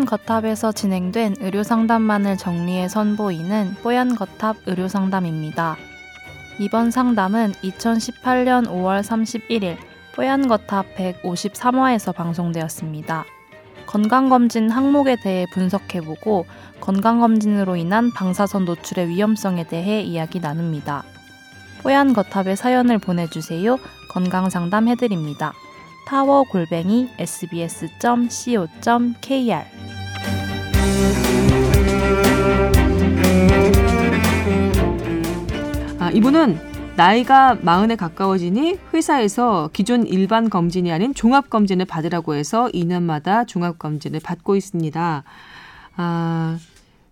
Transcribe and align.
뽀얀 0.00 0.06
거탑에서 0.06 0.72
진행된 0.72 1.36
의료 1.40 1.62
상담만을 1.62 2.38
정리해 2.38 2.88
선보이는 2.88 3.76
뽀얀 3.82 4.14
거탑 4.14 4.56
의료 4.64 4.88
상담입니다. 4.88 5.76
이번 6.58 6.90
상담은 6.90 7.52
2018년 7.62 8.66
5월 8.66 9.02
31일 9.02 9.76
뽀얀 10.14 10.48
거탑 10.48 10.96
153화에서 10.96 12.14
방송되었습니다. 12.14 13.26
건강검진 13.84 14.70
항목에 14.70 15.16
대해 15.22 15.44
분석해보고 15.52 16.46
건강검진으로 16.80 17.76
인한 17.76 18.10
방사선 18.10 18.64
노출의 18.64 19.08
위험성에 19.08 19.64
대해 19.64 20.00
이야기 20.00 20.40
나눕니다. 20.40 21.04
뽀얀 21.82 22.14
거탑에 22.14 22.56
사연을 22.56 22.96
보내주세요. 22.96 23.76
건강상담 24.08 24.88
해드립니다. 24.88 25.52
타워 26.06 26.44
골뱅이 26.44 27.10
sbs.co.kr 27.18 28.70
아, 36.10 36.12
이분은 36.12 36.58
나이가 36.96 37.56
마흔에 37.62 37.94
가까워지니 37.94 38.78
회사에서 38.92 39.70
기존 39.72 40.08
일반 40.08 40.50
검진이 40.50 40.90
아닌 40.90 41.14
종합 41.14 41.50
검진을 41.50 41.84
받으라고 41.84 42.34
해서 42.34 42.68
2년마다 42.74 43.46
종합 43.46 43.78
검진을 43.78 44.18
받고 44.18 44.56
있습니다. 44.56 45.22
아, 45.96 46.58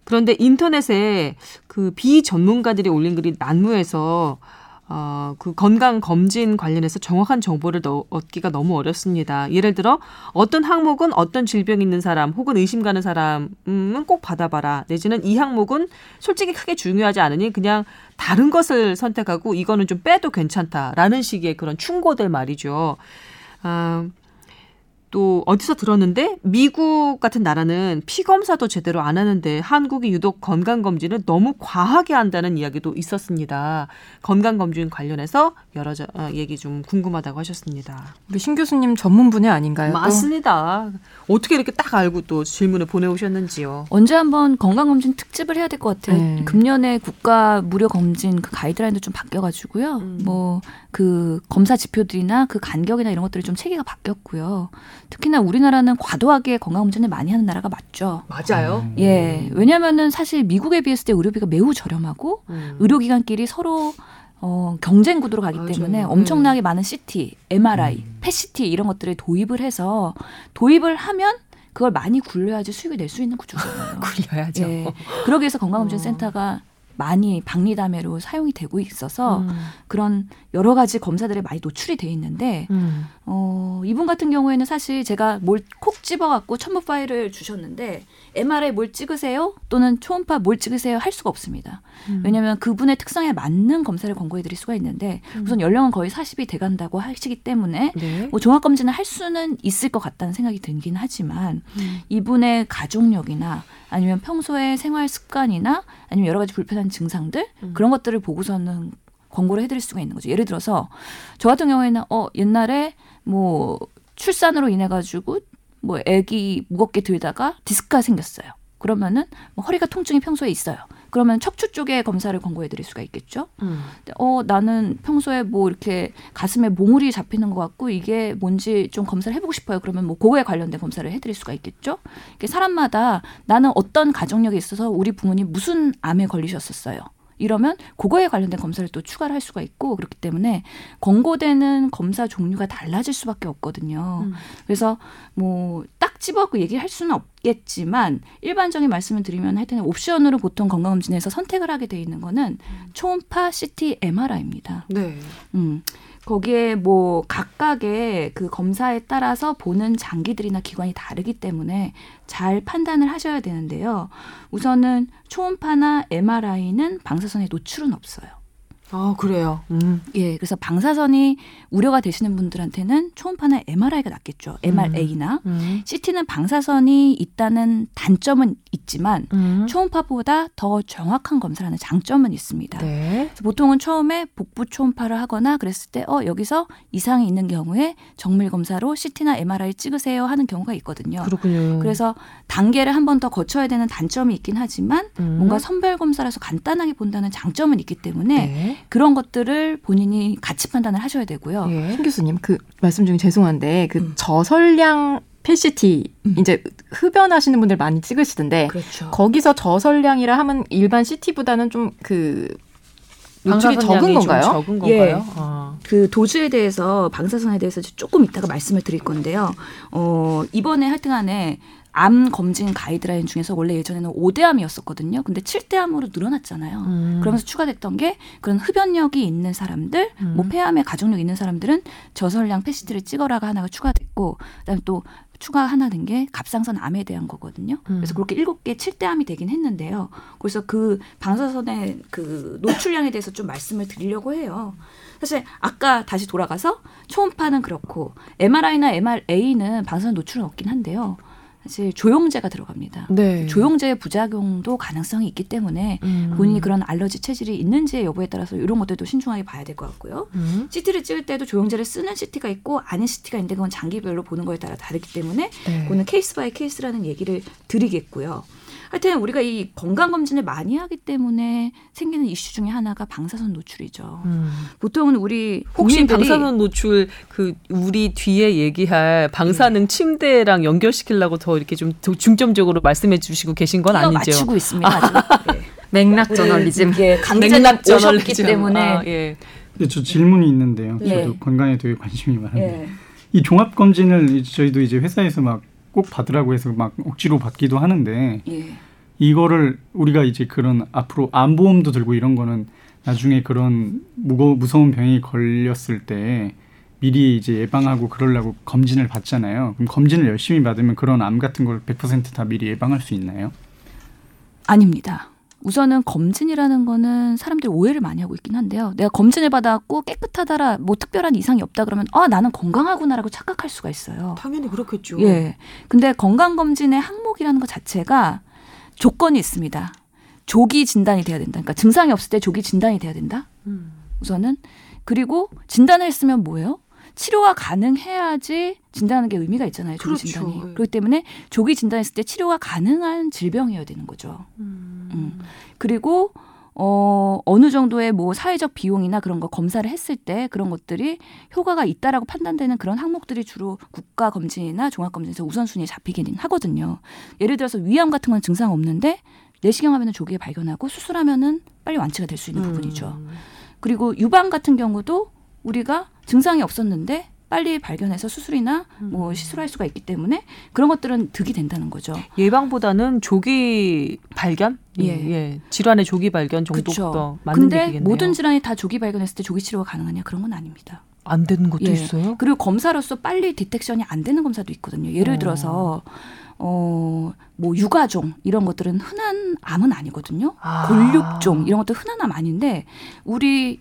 그런데 0.02 0.34
인터넷에 0.36 1.36
그 1.68 1.92
비전문가들이 1.94 2.90
올린 2.90 3.14
글이 3.14 3.34
난무해서 3.38 4.38
어, 4.90 5.34
그 5.38 5.52
건강 5.54 6.00
검진 6.00 6.56
관련해서 6.56 6.98
정확한 6.98 7.40
정보를 7.40 7.82
너, 7.82 8.04
얻기가 8.08 8.50
너무 8.50 8.76
어렵습니다. 8.78 9.50
예를 9.52 9.74
들어 9.74 9.98
어떤 10.32 10.64
항목은 10.64 11.12
어떤 11.12 11.44
질병 11.44 11.82
있는 11.82 12.00
사람 12.00 12.30
혹은 12.30 12.56
의심 12.56 12.82
가는 12.82 13.02
사람은 13.02 14.04
꼭 14.06 14.22
받아봐라. 14.22 14.86
내지는 14.88 15.22
이 15.24 15.36
항목은 15.36 15.88
솔직히 16.18 16.54
크게 16.54 16.74
중요하지 16.74 17.20
않으니 17.20 17.52
그냥 17.52 17.84
다른 18.16 18.50
것을 18.50 18.96
선택하고 18.96 19.54
이거는 19.54 19.86
좀 19.86 20.00
빼도 20.02 20.30
괜찮다라는 20.30 21.20
식의 21.20 21.56
그런 21.56 21.76
충고들 21.76 22.30
말이죠. 22.30 22.96
아, 23.62 24.06
또 25.10 25.42
어디서 25.46 25.74
들었는데 25.74 26.36
미국 26.42 27.18
같은 27.20 27.42
나라는 27.42 28.02
피 28.06 28.22
검사도 28.22 28.68
제대로 28.68 29.00
안 29.00 29.16
하는데 29.16 29.58
한국이 29.60 30.10
유독 30.12 30.40
건강 30.40 30.82
검진을 30.82 31.24
너무 31.24 31.54
과하게 31.58 32.14
한다는 32.14 32.58
이야기도 32.58 32.94
있었습니다. 32.94 33.88
건강 34.22 34.58
검진 34.58 34.90
관련해서 34.90 35.54
여러 35.76 35.94
저, 35.94 36.06
어, 36.14 36.28
얘기 36.32 36.56
좀 36.56 36.82
궁금하다고 36.82 37.38
하셨습니다. 37.38 38.14
우리 38.30 38.38
신 38.38 38.54
교수님 38.54 38.96
전문 38.96 39.30
분야 39.30 39.54
아닌가요? 39.54 39.92
맞습니다. 39.92 40.90
또? 40.92 40.98
어떻게 41.28 41.54
이렇게 41.54 41.70
딱 41.72 41.92
알고 41.94 42.22
또 42.22 42.42
질문을 42.44 42.86
보내오셨는지요? 42.86 43.86
언제 43.90 44.14
한번 44.14 44.56
건강 44.56 44.88
검진 44.88 45.14
특집을 45.14 45.56
해야 45.56 45.68
될 45.68 45.78
것 45.78 46.00
같아요. 46.00 46.20
네. 46.20 46.42
금년에 46.44 46.98
국가 46.98 47.60
무료 47.62 47.86
검진 47.88 48.40
그 48.42 48.50
가이드라인도 48.50 49.00
좀 49.00 49.12
바뀌어가지고요. 49.12 49.96
음. 49.98 50.20
뭐그 50.24 51.40
검사 51.48 51.76
지표들이나 51.76 52.46
그 52.46 52.58
간격이나 52.58 53.10
이런 53.10 53.22
것들이 53.22 53.44
좀 53.44 53.54
체계가 53.54 53.82
바뀌었고요. 53.82 54.70
특히나 55.10 55.40
우리나라는 55.40 55.96
과도하게 55.96 56.58
건강검진을 56.58 57.08
많이 57.08 57.30
하는 57.30 57.46
나라가 57.46 57.68
맞죠. 57.68 58.22
맞아요. 58.28 58.80
음. 58.84 58.94
예. 58.98 59.48
왜냐면은 59.52 60.10
사실 60.10 60.44
미국에 60.44 60.80
비했을 60.80 61.04
때 61.04 61.12
의료비가 61.12 61.46
매우 61.46 61.74
저렴하고 61.74 62.42
음. 62.50 62.76
의료기관끼리 62.80 63.46
서로 63.46 63.94
어, 64.40 64.76
경쟁 64.80 65.20
구도로 65.20 65.42
가기 65.42 65.58
맞아요. 65.58 65.72
때문에 65.72 66.02
엄청나게 66.04 66.58
네. 66.58 66.62
많은 66.62 66.82
CT, 66.82 67.34
MRI, 67.50 67.96
음. 67.96 68.18
펫CT 68.20 68.68
이런 68.68 68.86
것들을 68.86 69.16
도입을 69.16 69.60
해서 69.60 70.14
도입을 70.54 70.96
하면 70.96 71.36
그걸 71.72 71.90
많이 71.92 72.20
굴려야지 72.20 72.72
수익을 72.72 72.96
낼 72.96 73.08
수 73.08 73.22
있는 73.22 73.36
구조잖아요. 73.36 74.00
굴려야죠. 74.02 74.62
예. 74.64 74.94
그러기 75.24 75.42
위해서 75.42 75.58
건강검진센터가 75.58 76.60
어. 76.62 76.68
많이 76.96 77.40
박리담회로 77.42 78.18
사용이 78.18 78.52
되고 78.52 78.80
있어서 78.80 79.38
음. 79.38 79.56
그런 79.86 80.28
여러 80.52 80.74
가지 80.74 80.98
검사들에 80.98 81.42
많이 81.42 81.60
노출이 81.62 81.96
돼 81.96 82.08
있는데 82.08 82.66
음. 82.70 83.06
어, 83.30 83.82
이분 83.84 84.06
같은 84.06 84.30
경우에는 84.30 84.64
사실 84.66 85.04
제가 85.04 85.38
뭘 85.42 85.60
콕 85.80 86.02
집어갖고 86.02 86.56
첨부 86.56 86.80
파일을 86.80 87.32
주셨는데 87.32 88.04
MRI 88.34 88.72
뭘 88.72 88.92
찍으세요 88.92 89.54
또는 89.68 90.00
초음파 90.00 90.40
뭘 90.40 90.58
찍으세요 90.58 90.98
할 90.98 91.12
수가 91.12 91.30
없습니다. 91.30 91.82
음. 92.08 92.22
왜냐하면 92.24 92.58
그분의 92.58 92.96
특성에 92.96 93.32
맞는 93.32 93.84
검사를 93.84 94.14
권고해드릴 94.14 94.56
수가 94.56 94.74
있는데 94.74 95.22
음. 95.36 95.44
우선 95.44 95.60
연령은 95.60 95.90
거의 95.90 96.10
40이 96.10 96.48
돼간다고 96.48 96.98
하시기 96.98 97.42
때문에 97.42 97.92
네. 97.96 98.28
뭐 98.30 98.38
종합 98.40 98.62
검진을 98.62 98.92
할 98.92 99.04
수는 99.04 99.56
있을 99.62 99.88
것 99.88 99.98
같다는 99.98 100.34
생각이 100.34 100.60
들긴 100.60 100.96
하지만 100.96 101.62
음. 101.78 102.00
이분의 102.08 102.66
가족력이나 102.68 103.64
아니면 103.90 104.20
평소에 104.20 104.76
생활 104.76 105.08
습관이나 105.08 105.84
아니면 106.08 106.28
여러 106.28 106.38
가지 106.38 106.52
불편한 106.52 106.90
증상들 106.90 107.46
음. 107.62 107.70
그런 107.74 107.90
것들을 107.90 108.18
보고서는 108.20 108.92
권고를 109.30 109.62
해드릴 109.64 109.80
수가 109.80 110.00
있는 110.00 110.14
거죠. 110.14 110.30
예를 110.30 110.44
들어서 110.44 110.88
저 111.38 111.48
같은 111.48 111.68
경우에는 111.68 112.02
어 112.10 112.26
옛날에 112.34 112.94
뭐 113.28 113.78
출산으로 114.16 114.70
인해 114.70 114.88
가지고 114.88 115.38
뭐 115.80 116.00
아기 116.06 116.64
무겁게 116.68 117.02
들다가 117.02 117.56
디스크가 117.64 118.00
생겼어요. 118.00 118.50
그러면은 118.78 119.24
뭐 119.54 119.64
허리가 119.64 119.86
통증이 119.86 120.20
평소에 120.20 120.48
있어요. 120.48 120.78
그러면 121.10 121.40
척추 121.40 121.72
쪽에 121.72 122.02
검사를 122.02 122.38
권고해 122.38 122.68
드릴 122.68 122.84
수가 122.84 123.02
있겠죠. 123.02 123.48
음. 123.62 123.82
어 124.18 124.42
나는 124.46 124.98
평소에 125.02 125.42
뭐 125.42 125.68
이렇게 125.68 126.12
가슴에 126.32 126.68
몽울이 126.68 127.12
잡히는 127.12 127.50
것 127.50 127.56
같고 127.56 127.90
이게 127.90 128.34
뭔지 128.34 128.88
좀 128.92 129.04
검사를 129.04 129.34
해보고 129.34 129.52
싶어요. 129.52 129.80
그러면 129.80 130.06
뭐 130.06 130.16
그거에 130.16 130.42
관련된 130.42 130.80
검사를 130.80 131.10
해드릴 131.10 131.34
수가 131.34 131.52
있겠죠. 131.54 131.98
이게 132.36 132.46
사람마다 132.46 133.22
나는 133.46 133.72
어떤 133.74 134.12
가정력에 134.12 134.56
있어서 134.56 134.88
우리 134.88 135.12
부모님 135.12 135.52
무슨 135.52 135.92
암에 136.00 136.26
걸리셨었어요. 136.26 137.00
이러면 137.38 137.76
그거에 137.96 138.28
관련된 138.28 138.58
검사를 138.60 138.88
또 138.90 139.00
추가를 139.00 139.34
할 139.34 139.40
수가 139.40 139.62
있고 139.62 139.96
그렇기 139.96 140.16
때문에 140.16 140.62
권고되는 141.00 141.90
검사 141.90 142.26
종류가 142.26 142.66
달라질 142.66 143.14
수밖에 143.14 143.48
없거든요. 143.48 144.24
음. 144.24 144.34
그래서 144.66 144.98
뭐 145.34 145.84
딱 146.18 146.20
집어갖고 146.20 146.58
얘기할 146.58 146.88
수는 146.88 147.14
없겠지만 147.14 148.22
일반적인 148.40 148.88
말씀을 148.88 149.22
드리면 149.22 149.56
하여튼 149.56 149.80
옵션으로 149.80 150.38
보통 150.38 150.66
건강검진에서 150.66 151.30
선택을 151.30 151.70
하게 151.70 151.86
돼 151.86 152.00
있는 152.00 152.20
거는 152.20 152.58
음. 152.60 152.86
초음파 152.92 153.52
CT 153.52 153.98
MRI입니다. 154.02 154.86
네. 154.88 155.16
음. 155.54 155.82
거기에 156.28 156.74
뭐 156.74 157.22
각각의 157.26 158.32
그 158.34 158.50
검사에 158.50 158.98
따라서 159.08 159.54
보는 159.54 159.96
장기들이나 159.96 160.60
기관이 160.60 160.92
다르기 160.94 161.40
때문에 161.40 161.94
잘 162.26 162.60
판단을 162.60 163.10
하셔야 163.10 163.40
되는데요. 163.40 164.10
우선은 164.50 165.06
초음파나 165.28 166.04
MRI는 166.10 166.98
방사선에 167.02 167.48
노출은 167.50 167.94
없어요. 167.94 168.28
아, 168.90 169.14
그래요. 169.18 169.60
음. 169.70 170.00
예, 170.14 170.36
그래서 170.36 170.56
방사선이 170.56 171.36
우려가 171.70 172.00
되시는 172.00 172.36
분들한테는 172.36 173.10
초음파나 173.14 173.60
MRI가 173.66 174.08
낫겠죠. 174.08 174.56
MRA나 174.62 175.40
음. 175.44 175.50
음. 175.52 175.82
CT는 175.84 176.24
방사선이 176.24 177.12
있다는 177.12 177.88
단점은 177.94 178.54
있지만 178.72 179.26
음. 179.34 179.66
초음파보다 179.68 180.48
더 180.56 180.80
정확한 180.82 181.38
검사라는 181.40 181.76
장점은 181.78 182.32
있습니다. 182.32 182.78
네. 182.78 183.30
보통은 183.42 183.78
처음에 183.78 184.24
복부 184.34 184.64
초음파를 184.64 185.18
하거나 185.20 185.58
그랬을 185.58 185.90
때 185.90 186.04
어, 186.08 186.20
여기서 186.24 186.66
이상이 186.92 187.26
있는 187.28 187.46
경우에 187.48 187.94
정밀 188.16 188.48
검사로 188.50 188.94
CT나 188.94 189.36
MRI 189.36 189.74
찍으세요 189.74 190.24
하는 190.24 190.46
경우가 190.46 190.72
있거든요. 190.74 191.22
그렇군요. 191.24 191.78
그래서 191.80 192.14
단계를 192.46 192.94
한 192.94 193.04
번 193.04 193.18
더 193.18 193.30
거쳐야 193.30 193.66
되는 193.66 193.86
단점이 193.88 194.32
있긴 194.36 194.56
하지만 194.58 195.08
음. 195.18 195.38
뭔가 195.38 195.58
선별 195.58 195.96
검사라서 195.96 196.38
간단하게 196.40 196.92
본다는 196.92 197.30
장점은 197.32 197.80
있기 197.80 197.96
때문에 197.96 198.46
네. 198.46 198.77
그런 198.88 199.14
것들을 199.14 199.78
본인이 199.78 200.36
가치 200.40 200.68
판단을 200.68 201.00
하셔야 201.00 201.24
되고요. 201.24 201.66
예. 201.70 201.92
신 201.92 202.02
교수님 202.02 202.38
그 202.40 202.58
말씀 202.80 203.06
중에 203.06 203.16
죄송한데 203.16 203.88
그 203.90 203.98
음. 203.98 204.12
저설량 204.16 205.20
PCT 205.42 206.12
음. 206.26 206.34
이제 206.38 206.62
흡연하시는 206.90 207.58
분들 207.58 207.76
많이 207.76 208.00
찍으시던데 208.00 208.68
그렇죠. 208.68 209.10
거기서 209.10 209.54
저설량이라 209.54 210.38
하면 210.38 210.64
일반 210.68 211.04
CT보다는 211.04 211.70
좀그 211.70 212.56
노출이 213.44 213.78
적은 213.78 214.14
건가요? 214.14 214.42
적은 214.42 214.78
건가요? 214.78 214.92
예. 214.92 215.22
아. 215.36 215.76
그 215.84 216.10
도주에 216.10 216.48
대해서 216.48 217.08
방사선에 217.12 217.58
대해서 217.58 217.80
조금 217.80 218.24
이따가 218.24 218.46
말씀을 218.46 218.82
드릴 218.82 219.00
건데요. 219.00 219.54
어 219.90 220.42
이번에 220.52 220.86
하여튼간에 220.86 221.58
암 221.98 222.30
검진 222.30 222.72
가이드라인 222.72 223.26
중에서 223.26 223.54
원래 223.54 223.74
예전에는 223.74 224.12
5대암이었었거든요. 224.12 225.24
근데 225.24 225.40
7대암으로 225.40 226.10
늘어났잖아요. 226.14 226.78
음. 226.78 227.18
그러면서 227.20 227.44
추가됐던 227.44 227.96
게 227.96 228.16
그런 228.40 228.58
흡연력이 228.58 229.24
있는 229.24 229.52
사람들, 229.52 230.10
음. 230.20 230.34
뭐 230.36 230.44
폐암에 230.48 230.82
가족력 230.84 231.18
있는 231.18 231.34
사람들은 231.34 231.82
저선량 232.14 232.62
폐 232.62 232.76
CT를 232.76 233.02
찍어라가 233.02 233.48
하나가 233.48 233.66
추가됐고 233.68 234.38
그다음에 234.60 234.80
또 234.84 235.02
추가 235.40 235.62
하나 235.62 235.88
된 235.88 235.98
게 236.04 236.26
갑상선 236.32 236.78
암에 236.78 237.04
대한 237.04 237.26
거거든요. 237.28 237.74
음. 237.90 237.96
그래서 237.96 238.14
그렇게 238.14 238.34
일곱 238.36 238.64
개 238.64 238.74
7대암이 238.76 239.26
되긴 239.26 239.48
했는데요. 239.50 240.08
그래서 240.38 240.62
그 240.64 240.98
방사선의 241.20 242.02
그 242.10 242.58
노출량에 242.62 243.10
대해서 243.10 243.30
좀 243.32 243.46
말씀을 243.46 243.88
드리려고 243.88 244.32
해요. 244.32 244.74
사실 245.20 245.44
아까 245.58 246.06
다시 246.06 246.26
돌아가서 246.28 246.80
초음파는 247.08 247.62
그렇고 247.62 248.14
MRI나 248.38 248.92
MRA는 248.92 249.84
방사선 249.84 250.14
노출은 250.14 250.46
없긴 250.46 250.68
한데요. 250.68 251.16
사실 251.68 251.92
조영제가 251.92 252.48
들어갑니다. 252.48 253.08
네. 253.10 253.46
조영제의 253.46 253.98
부작용도 253.98 254.78
가능성이 254.78 255.28
있기 255.28 255.44
때문에 255.44 256.00
음. 256.02 256.34
본인이 256.36 256.60
그런 256.60 256.82
알러지 256.84 257.20
체질이 257.20 257.56
있는지의 257.58 258.04
여부에 258.06 258.26
따라서 258.26 258.56
이런 258.56 258.78
것들도 258.78 259.04
신중하게 259.04 259.44
봐야 259.44 259.64
될 259.64 259.76
것 259.76 259.86
같고요. 259.86 260.28
음. 260.34 260.66
CT를 260.70 261.02
찍을 261.04 261.24
때도 261.26 261.44
조영제를 261.44 261.84
쓰는 261.84 262.14
CT가 262.16 262.48
있고 262.48 262.80
아닌 262.84 263.06
CT가 263.06 263.38
있는데 263.38 263.54
그건 263.54 263.70
장기별로 263.70 264.22
보는 264.24 264.44
거에 264.44 264.56
따라 264.58 264.74
다르기 264.76 265.12
때문에 265.12 265.50
네. 265.66 265.82
그거는 265.84 266.04
case 266.06 266.34
by 266.34 266.50
case라는 266.50 267.04
얘기를 267.04 267.42
드리겠고요. 267.68 268.44
하여튼 268.90 269.18
우리가 269.18 269.40
이 269.40 269.70
건강 269.74 270.10
검진을 270.10 270.42
많이 270.42 270.76
하기 270.76 270.96
때문에 270.98 271.72
생기는 271.92 272.26
이슈 272.26 272.54
중에 272.54 272.68
하나가 272.68 273.04
방사선 273.04 273.52
노출이죠. 273.52 274.22
음. 274.24 274.50
보통은 274.80 275.16
우리 275.16 275.64
혹시 275.76 276.06
방사선 276.06 276.58
노출 276.58 277.08
그 277.28 277.54
우리 277.70 278.14
뒤에 278.14 278.56
얘기할 278.56 279.28
방사능 279.32 279.82
네. 279.82 279.86
침대랑 279.86 280.64
연결시키려고 280.64 281.36
더 281.36 281.56
이렇게 281.56 281.76
좀 281.76 281.92
중점적으로 282.00 282.80
말씀해 282.80 283.18
주시고 283.18 283.54
계신 283.54 283.82
건 283.82 283.96
아니죠? 283.96 284.12
맞추고 284.12 284.56
있습니다. 284.56 284.88
아. 284.88 285.38
네. 285.52 285.60
맥락 285.90 286.34
저널리즘. 286.34 286.92
예, 286.98 287.16
강자가 287.16 287.80
오셨기 287.94 288.34
때문에. 288.42 288.80
아, 288.80 289.02
예. 289.06 289.36
네, 289.78 289.88
저 289.88 290.02
질문이 290.02 290.48
있는데요. 290.48 290.98
예. 291.02 291.22
저도 291.22 291.36
건강에 291.36 291.78
되게 291.78 291.94
관심이 291.94 292.36
많은데 292.36 292.82
예. 292.82 292.88
이 293.32 293.42
종합 293.42 293.74
검진을 293.74 294.42
저희도 294.42 294.80
이제 294.80 294.98
회사에서 294.98 295.40
막 295.40 295.62
꼭 295.98 296.10
받으라고 296.10 296.54
해서 296.54 296.72
막 296.72 296.94
억지로 297.04 297.40
받기도 297.40 297.80
하는데 297.80 298.40
예. 298.48 298.78
이거를 299.18 299.80
우리가 299.92 300.22
이제 300.22 300.46
그런 300.46 300.86
앞으로 300.92 301.28
암보험도 301.32 301.90
들고 301.90 302.14
이런 302.14 302.36
거는 302.36 302.68
나중에 303.02 303.42
그런 303.42 304.02
무거 304.14 304.54
무서운 304.54 304.92
병이 304.92 305.20
걸렸을 305.22 306.06
때 306.06 306.54
미리 307.00 307.36
이제 307.36 307.54
예방하고 307.54 308.08
그러려고 308.08 308.54
검진을 308.64 309.08
받잖아요. 309.08 309.74
그럼 309.76 309.88
검진을 309.88 310.28
열심히 310.28 310.62
받으면 310.62 310.94
그런 310.94 311.20
암 311.20 311.40
같은 311.40 311.64
걸 311.64 311.80
100%다 311.80 312.44
미리 312.44 312.68
예방할 312.68 313.00
수 313.00 313.14
있나요? 313.14 313.50
아닙니다. 314.68 315.30
우선은 315.62 316.04
검진이라는 316.04 316.84
거는 316.84 317.36
사람들이 317.36 317.68
오해를 317.68 318.00
많이 318.00 318.22
하고 318.22 318.34
있긴 318.34 318.54
한데요. 318.54 318.92
내가 318.96 319.08
검진을 319.08 319.50
받았고 319.50 320.02
깨끗하다라 320.02 320.78
뭐 320.78 320.94
특별한 320.96 321.34
이상이 321.34 321.62
없다 321.62 321.84
그러면 321.84 322.06
아 322.12 322.28
나는 322.28 322.52
건강하구나라고 322.52 323.28
착각할 323.28 323.68
수가 323.68 323.90
있어요. 323.90 324.34
당연히 324.38 324.68
그렇겠죠. 324.68 325.20
예. 325.22 325.56
근데 325.88 326.12
건강 326.12 326.56
검진의 326.56 327.00
항목이라는 327.00 327.60
것 327.60 327.66
자체가 327.66 328.40
조건이 328.94 329.38
있습니다. 329.38 329.92
조기 330.46 330.86
진단이 330.86 331.24
돼야 331.24 331.38
된다. 331.38 331.52
그러니까 331.52 331.74
증상이 331.74 332.12
없을 332.12 332.30
때 332.30 332.40
조기 332.40 332.62
진단이 332.62 332.98
돼야 332.98 333.12
된다. 333.12 333.48
음. 333.66 333.92
우선은 334.20 334.56
그리고 335.04 335.50
진단을 335.66 336.06
했으면 336.06 336.44
뭐예요? 336.44 336.78
치료가 337.18 337.52
가능해야지 337.52 338.76
진단하는 338.92 339.28
게 339.28 339.36
의미가 339.36 339.66
있잖아요. 339.66 339.96
조기 339.96 340.06
그렇죠. 340.06 340.26
진단이. 340.26 340.54
네. 340.54 340.74
그렇기 340.74 340.90
때문에 340.90 341.24
조기 341.50 341.74
진단했을 341.74 342.14
때 342.14 342.22
치료가 342.22 342.58
가능한 342.58 343.32
질병이어야 343.32 343.84
되는 343.84 344.06
거죠. 344.06 344.46
음. 344.58 345.10
음. 345.12 345.40
그리고 345.78 346.32
어, 346.80 347.40
어느 347.44 347.70
정도의 347.72 348.12
뭐 348.12 348.34
사회적 348.34 348.72
비용이나 348.74 349.18
그런 349.18 349.40
거 349.40 349.48
검사를 349.48 349.88
했을 349.90 350.14
때 350.14 350.46
그런 350.52 350.70
것들이 350.70 351.18
효과가 351.56 351.84
있다라고 351.84 352.24
판단되는 352.24 352.78
그런 352.78 352.98
항목들이 352.98 353.44
주로 353.44 353.78
국가 353.90 354.30
검진이나 354.30 354.88
종합 354.88 355.10
검진에서 355.10 355.44
우선순위에 355.44 355.86
잡히기는 355.86 356.36
하거든요. 356.36 357.00
예를 357.40 357.56
들어서 357.56 357.78
위암 357.78 358.10
같은 358.10 358.30
건 358.30 358.40
증상 358.40 358.72
없는데 358.72 359.20
내시경 359.60 359.92
하면은 359.92 360.12
조기에 360.12 360.38
발견하고 360.38 360.86
수술하면은 360.86 361.62
빨리 361.84 361.96
완치가 361.98 362.26
될 362.26 362.38
수 362.38 362.50
있는 362.50 362.62
음. 362.64 362.72
부분이죠. 362.74 363.20
그리고 363.80 364.16
유방 364.16 364.48
같은 364.50 364.76
경우도 364.76 365.32
우리가 365.68 366.08
증상이 366.26 366.62
없었는데 366.62 367.28
빨리 367.50 367.78
발견해서 367.78 368.28
수술이나 368.28 368.84
뭐 369.00 369.30
음. 369.30 369.34
시술할 369.34 369.68
수가 369.68 369.86
있기 369.86 370.00
때문에 370.00 370.44
그런 370.74 370.88
것들은 370.90 371.30
득이 371.32 371.54
된다는 371.54 371.88
거죠. 371.88 372.14
예방보다는 372.36 373.22
조기 373.22 374.18
발견, 374.30 374.78
예, 375.00 375.06
예. 375.06 375.60
질환의 375.70 376.04
조기 376.04 376.28
발견 376.28 376.66
정도가 376.66 377.10
더 377.12 377.38
맞는 377.44 377.60
근데 377.60 377.82
얘기겠네요. 377.84 378.08
모든 378.08 378.34
질환이 378.34 378.60
다 378.60 378.74
조기 378.74 378.98
발견했을 378.98 379.34
때 379.36 379.42
조기 379.42 379.62
치료가 379.62 379.90
가능하냐 379.90 380.24
그런 380.24 380.42
건 380.42 380.52
아닙니다. 380.52 381.02
안 381.24 381.46
되는 381.46 381.70
것도 381.70 381.86
예. 381.86 381.92
있어요? 381.92 382.36
그리고 382.36 382.56
검사로서 382.56 383.16
빨리 383.16 383.54
디텍션이 383.54 384.04
안 384.08 384.22
되는 384.22 384.42
검사도 384.42 384.70
있거든요. 384.74 385.10
예를 385.10 385.34
어. 385.34 385.38
들어서 385.38 386.02
어, 386.58 387.32
뭐 387.56 387.76
육아종 387.76 388.34
이런 388.44 388.64
것들은 388.66 389.00
흔한 389.00 389.56
암은 389.62 389.92
아니거든요. 389.92 390.54
아. 390.60 390.86
골육종 390.88 391.66
이런 391.66 391.78
것도 391.78 391.94
흔한 391.94 392.20
암 392.20 392.32
아닌데 392.32 392.84
우리 393.24 393.80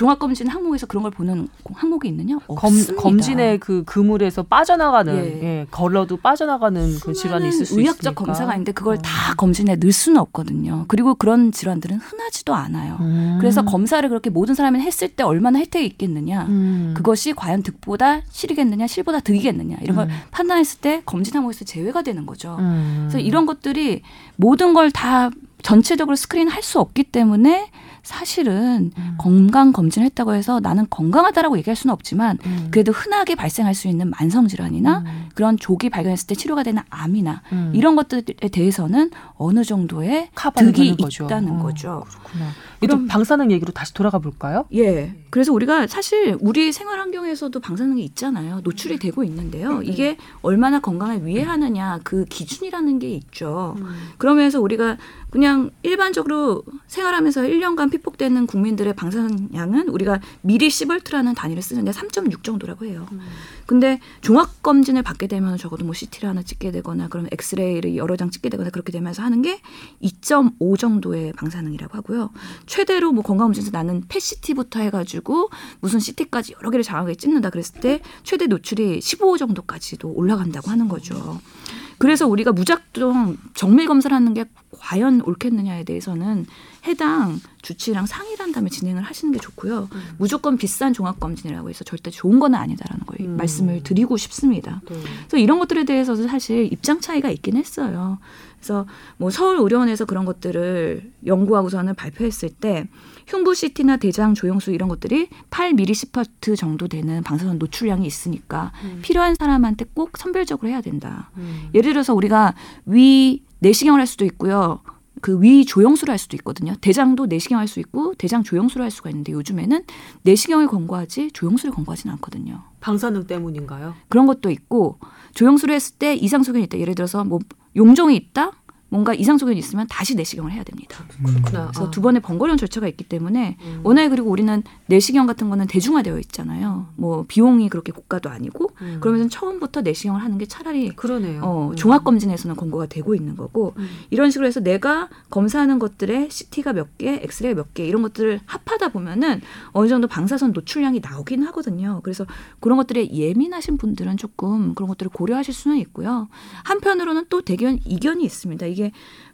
종합검진 0.00 0.46
항목에서 0.48 0.86
그런 0.86 1.02
걸 1.02 1.10
보는 1.10 1.46
항목이 1.74 2.08
있느냐? 2.08 2.38
없습니다. 2.46 2.94
검, 2.94 3.20
진의 3.20 3.60
그 3.60 3.84
그물에서 3.84 4.42
빠져나가는 4.44 5.14
예. 5.14 5.42
예, 5.42 5.66
걸러도 5.70 6.16
빠져나가는 6.16 6.98
그 7.00 7.12
질환이 7.12 7.48
있을 7.48 7.66
수 7.66 7.78
의학적 7.78 8.12
있으니까. 8.12 8.24
검사가 8.24 8.54
있는데 8.54 8.72
그걸 8.72 8.94
어. 8.96 8.98
다 9.02 9.34
검진에 9.36 9.76
넣을 9.76 9.92
수는 9.92 10.18
없거든요. 10.22 10.86
그리고 10.88 11.14
그런 11.14 11.52
질환들은 11.52 11.98
흔하지도 11.98 12.54
않아요. 12.54 12.96
음. 13.00 13.36
그래서 13.42 13.62
검사를 13.62 14.08
그렇게 14.08 14.30
모든 14.30 14.54
사람이 14.54 14.80
했을 14.80 15.08
때 15.08 15.22
얼마나 15.22 15.58
혜택이 15.58 15.84
있겠느냐? 15.84 16.46
음. 16.48 16.94
그것이 16.96 17.34
과연 17.34 17.62
득보다 17.62 18.22
실이겠느냐, 18.30 18.86
실보다 18.86 19.20
득이겠느냐 19.20 19.76
이런 19.82 19.96
걸 19.96 20.06
음. 20.06 20.10
판단했을 20.30 20.80
때 20.80 21.02
검진 21.04 21.36
항목에서 21.36 21.66
제외가 21.66 22.00
되는 22.00 22.24
거죠. 22.24 22.56
음. 22.58 23.08
그래서 23.10 23.18
이런 23.18 23.44
것들이 23.44 24.00
모든 24.36 24.72
걸 24.72 24.90
다 24.90 25.28
전체적으로 25.62 26.16
스크린 26.16 26.48
할 26.48 26.62
수 26.62 26.80
없기 26.80 27.04
때문에 27.04 27.70
사실은 28.02 28.90
음. 28.96 29.14
건강 29.18 29.72
검진을 29.72 30.06
했다고 30.06 30.34
해서 30.34 30.60
나는 30.60 30.86
건강하다라고 30.88 31.58
얘기할 31.58 31.76
수는 31.76 31.92
없지만 31.92 32.38
음. 32.46 32.68
그래도 32.70 32.92
흔하게 32.92 33.34
발생할 33.34 33.74
수 33.74 33.88
있는 33.88 34.10
만성 34.10 34.48
질환이나 34.48 34.98
음. 35.06 35.28
그런 35.34 35.56
조기 35.56 35.90
발견했을 35.90 36.26
때 36.26 36.34
치료가 36.34 36.62
되는 36.62 36.82
암이나 36.90 37.42
음. 37.52 37.72
이런 37.74 37.96
것들에 37.96 38.48
대해서는 38.50 39.10
어느 39.36 39.64
정도의 39.64 40.30
득이 40.56 40.96
거죠. 40.96 41.24
있다는 41.24 41.60
어, 41.60 41.62
거죠. 41.62 42.04
그렇구나. 42.08 42.50
그럼 42.80 43.06
방사능 43.06 43.50
얘기로 43.52 43.72
다시 43.72 43.92
돌아가 43.92 44.18
볼까요? 44.18 44.64
예. 44.74 45.14
그래서 45.28 45.52
우리가 45.52 45.86
사실 45.86 46.36
우리 46.40 46.72
생활 46.72 46.98
환경에서도 46.98 47.58
방사능이 47.60 48.02
있잖아요. 48.04 48.60
노출이 48.64 48.98
되고 48.98 49.22
있는데요. 49.22 49.78
네. 49.78 49.86
이게 49.86 50.16
얼마나 50.42 50.80
건강에 50.80 51.22
위해하느냐 51.22 52.00
그 52.02 52.24
기준이라는 52.24 52.98
게 52.98 53.10
있죠. 53.10 53.74
음. 53.78 53.94
그러면서 54.18 54.60
우리가 54.60 54.96
그냥 55.30 55.70
일반적으로 55.82 56.64
생활하면서 56.88 57.42
1년간 57.42 57.90
피폭되는 57.90 58.46
국민들의 58.46 58.94
방사능량은 58.94 59.88
우리가 59.88 60.20
미리 60.42 60.68
시벌트라는 60.68 61.34
단위를 61.34 61.62
쓰는데 61.62 61.92
3.6 61.92 62.42
정도라고 62.42 62.84
해요. 62.84 63.06
음. 63.12 63.20
근데 63.66 64.00
종합 64.20 64.62
검진을 64.62 65.02
받게 65.02 65.28
되면 65.28 65.56
적어도 65.56 65.84
뭐 65.84 65.94
CT를 65.94 66.28
하나 66.28 66.42
찍게 66.42 66.72
되거나 66.72 67.06
그러면 67.08 67.30
엑스레이를 67.32 67.96
여러 67.96 68.16
장 68.16 68.30
찍게 68.30 68.48
되거나 68.48 68.70
그렇게 68.70 68.90
되면서 68.90 69.22
하는 69.22 69.42
게 69.42 69.60
2.5 70.02 70.76
정도의 70.78 71.32
방사능이라고 71.34 71.96
하고요. 71.96 72.30
최대로 72.66 73.12
뭐 73.12 73.22
건강검진에서 73.22 73.70
나는 73.70 74.02
펫CT부터 74.08 74.80
해가지고 74.80 75.50
무슨 75.80 76.00
CT까지 76.00 76.54
여러 76.58 76.70
개를 76.70 76.82
장하게 76.82 77.14
찍는다 77.14 77.50
그랬을 77.50 77.80
때 77.80 78.00
최대 78.24 78.46
노출이 78.46 79.00
15 79.00 79.38
정도까지도 79.38 80.12
올라간다고 80.12 80.70
하는 80.70 80.88
거죠. 80.88 81.40
그래서 81.98 82.26
우리가 82.26 82.52
무작정 82.52 83.36
정밀 83.54 83.86
검사를 83.86 84.14
하는 84.14 84.32
게 84.32 84.46
과연 84.78 85.22
옳겠느냐에 85.22 85.84
대해서는 85.84 86.46
해당 86.86 87.40
주치랑 87.62 88.06
상의를 88.06 88.42
한 88.42 88.52
다음에 88.52 88.70
진행을 88.70 89.02
하시는 89.02 89.32
게 89.32 89.38
좋고요. 89.38 89.88
음. 89.92 90.02
무조건 90.18 90.56
비싼 90.56 90.92
종합검진이라고 90.92 91.68
해서 91.68 91.84
절대 91.84 92.10
좋은 92.10 92.38
건 92.38 92.54
아니다라는 92.54 93.04
걸 93.04 93.16
음. 93.20 93.36
말씀을 93.36 93.82
드리고 93.82 94.16
싶습니다. 94.16 94.80
네. 94.88 94.96
그래서 95.28 95.38
이런 95.38 95.58
것들에 95.58 95.84
대해서도 95.84 96.26
사실 96.28 96.72
입장 96.72 97.00
차이가 97.00 97.30
있긴 97.30 97.56
했어요. 97.56 98.18
그래서 98.58 98.86
뭐 99.16 99.30
서울의료원에서 99.30 100.04
그런 100.04 100.24
것들을 100.24 101.12
연구하고서는 101.26 101.94
발표했을 101.94 102.50
때 102.50 102.86
흉부CT나 103.26 103.96
대장 103.96 104.34
조영수 104.34 104.72
이런 104.72 104.88
것들이 104.88 105.28
8미리시퍼트 105.50 106.56
정도 106.56 106.88
되는 106.88 107.22
방사선 107.22 107.58
노출량이 107.58 108.06
있으니까 108.06 108.72
음. 108.84 108.98
필요한 109.02 109.34
사람한테 109.34 109.86
꼭 109.94 110.16
선별적으로 110.18 110.68
해야 110.68 110.80
된다. 110.80 111.30
음. 111.36 111.70
예를 111.74 111.92
들어서 111.92 112.14
우리가 112.14 112.54
위 112.86 113.42
내시경을 113.60 114.00
할 114.00 114.06
수도 114.06 114.24
있고요. 114.24 114.80
그 115.20 115.38
위 115.40 115.66
조영수를 115.66 116.10
할 116.12 116.18
수도 116.18 116.34
있거든요. 116.38 116.74
대장도 116.80 117.26
내시경 117.26 117.58
할 117.58 117.68
수 117.68 117.78
있고 117.80 118.14
대장 118.14 118.42
조영수를 118.42 118.82
할 118.82 118.90
수가 118.90 119.10
있는데 119.10 119.32
요즘에는 119.32 119.84
내시경을 120.22 120.66
권고하지 120.66 121.32
조영수를 121.32 121.74
권고하지는 121.74 122.14
않거든요. 122.14 122.62
방사능 122.80 123.26
때문인가요? 123.26 123.94
그런 124.08 124.26
것도 124.26 124.50
있고 124.50 124.98
조영수를 125.34 125.74
했을 125.74 125.96
때 125.98 126.14
이상 126.14 126.42
소견이 126.42 126.64
있다. 126.64 126.78
예를 126.78 126.94
들어서 126.94 127.22
뭐 127.24 127.38
용종이 127.76 128.16
있다. 128.16 128.52
뭔가 128.90 129.14
이상 129.14 129.38
소견이 129.38 129.58
있으면 129.58 129.86
다시 129.88 130.14
내시경을 130.14 130.52
해야 130.52 130.62
됩니다. 130.62 131.04
그렇구나. 131.24 131.68
그래서 131.68 131.86
아. 131.86 131.90
두 131.90 132.02
번의 132.02 132.20
번거로운 132.20 132.58
절차가 132.58 132.86
있기 132.88 133.04
때문에 133.04 133.56
음. 133.60 133.80
워낙에 133.82 134.08
그리고 134.10 134.30
우리는 134.30 134.62
내시경 134.86 135.26
같은 135.26 135.48
거는 135.48 135.66
대중화되어 135.68 136.18
있잖아요. 136.18 136.88
뭐 136.96 137.24
비용이 137.26 137.68
그렇게 137.68 137.92
고가도 137.92 138.28
아니고 138.28 138.70
음. 138.82 138.98
그러면서 139.00 139.28
처음부터 139.28 139.80
내시경을 139.82 140.22
하는 140.22 140.36
게 140.38 140.46
차라리 140.46 140.90
그러네요. 140.90 141.40
어, 141.42 141.70
음. 141.70 141.76
종합 141.76 142.04
검진에서는 142.04 142.56
권고가 142.56 142.86
되고 142.86 143.14
있는 143.14 143.36
거고 143.36 143.74
음. 143.78 143.88
이런 144.10 144.30
식으로 144.30 144.46
해서 144.46 144.60
내가 144.60 145.08
검사하는 145.30 145.78
것들의 145.78 146.28
CT가 146.30 146.72
몇 146.72 146.98
개, 146.98 147.20
엑스레이 147.22 147.54
몇 147.54 147.72
개 147.72 147.86
이런 147.86 148.02
것들을 148.02 148.40
합하다 148.46 148.88
보면은 148.88 149.40
어느 149.70 149.86
정도 149.88 150.08
방사선 150.08 150.50
노출량이 150.52 151.00
나오긴 151.00 151.44
하거든요. 151.44 152.00
그래서 152.02 152.26
그런 152.58 152.76
것들에 152.78 153.10
예민하신 153.12 153.76
분들은 153.76 154.16
조금 154.16 154.74
그런 154.74 154.88
것들을 154.88 155.10
고려하실 155.12 155.54
수는 155.54 155.76
있고요. 155.78 156.28
한편으로는 156.64 157.26
또 157.28 157.42
대견 157.42 157.78
이견이 157.84 158.24
있습니다. 158.24 158.66
이게 158.66 158.79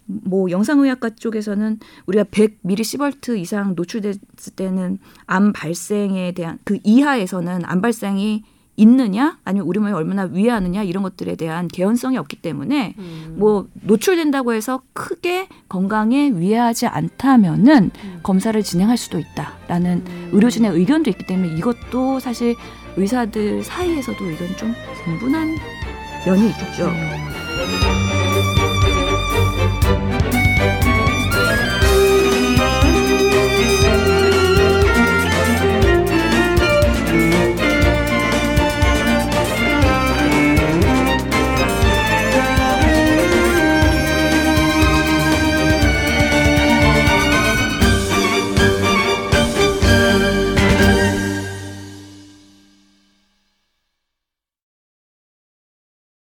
뭐 0.06 0.50
영상의학과 0.50 1.10
쪽에서는 1.10 1.78
우리가 2.06 2.24
100 2.30 2.60
mSv 2.64 3.40
이상 3.40 3.74
노출됐을 3.74 4.54
때는 4.54 4.98
암 5.26 5.52
발생에 5.52 6.32
대한 6.32 6.58
그 6.64 6.78
이하에서는 6.84 7.62
암 7.64 7.80
발생이 7.80 8.44
있느냐 8.76 9.38
아니면 9.44 9.66
우리 9.66 9.80
몸에 9.80 9.92
얼마나 9.92 10.24
위해하느냐 10.24 10.82
이런 10.82 11.02
것들에 11.02 11.34
대한 11.36 11.66
개연성이 11.68 12.18
없기 12.18 12.36
때문에 12.36 12.94
음. 12.98 13.36
뭐 13.38 13.68
노출된다고 13.72 14.52
해서 14.52 14.82
크게 14.92 15.48
건강에 15.68 16.30
위해하지 16.30 16.86
않다면은 16.86 17.90
음. 18.04 18.20
검사를 18.22 18.60
진행할 18.62 18.96
수도 18.96 19.18
있다라는 19.18 20.04
음. 20.06 20.30
의료진의 20.32 20.72
의견도 20.72 21.10
있기 21.10 21.26
때문에 21.26 21.56
이것도 21.56 22.20
사실 22.20 22.54
의사들 22.96 23.62
사이에서도 23.62 24.24
의견이 24.24 24.56
좀 24.56 24.74
분분한 25.04 25.56
면이 26.26 26.48
있죠. 26.48 26.90
음. 29.88 30.16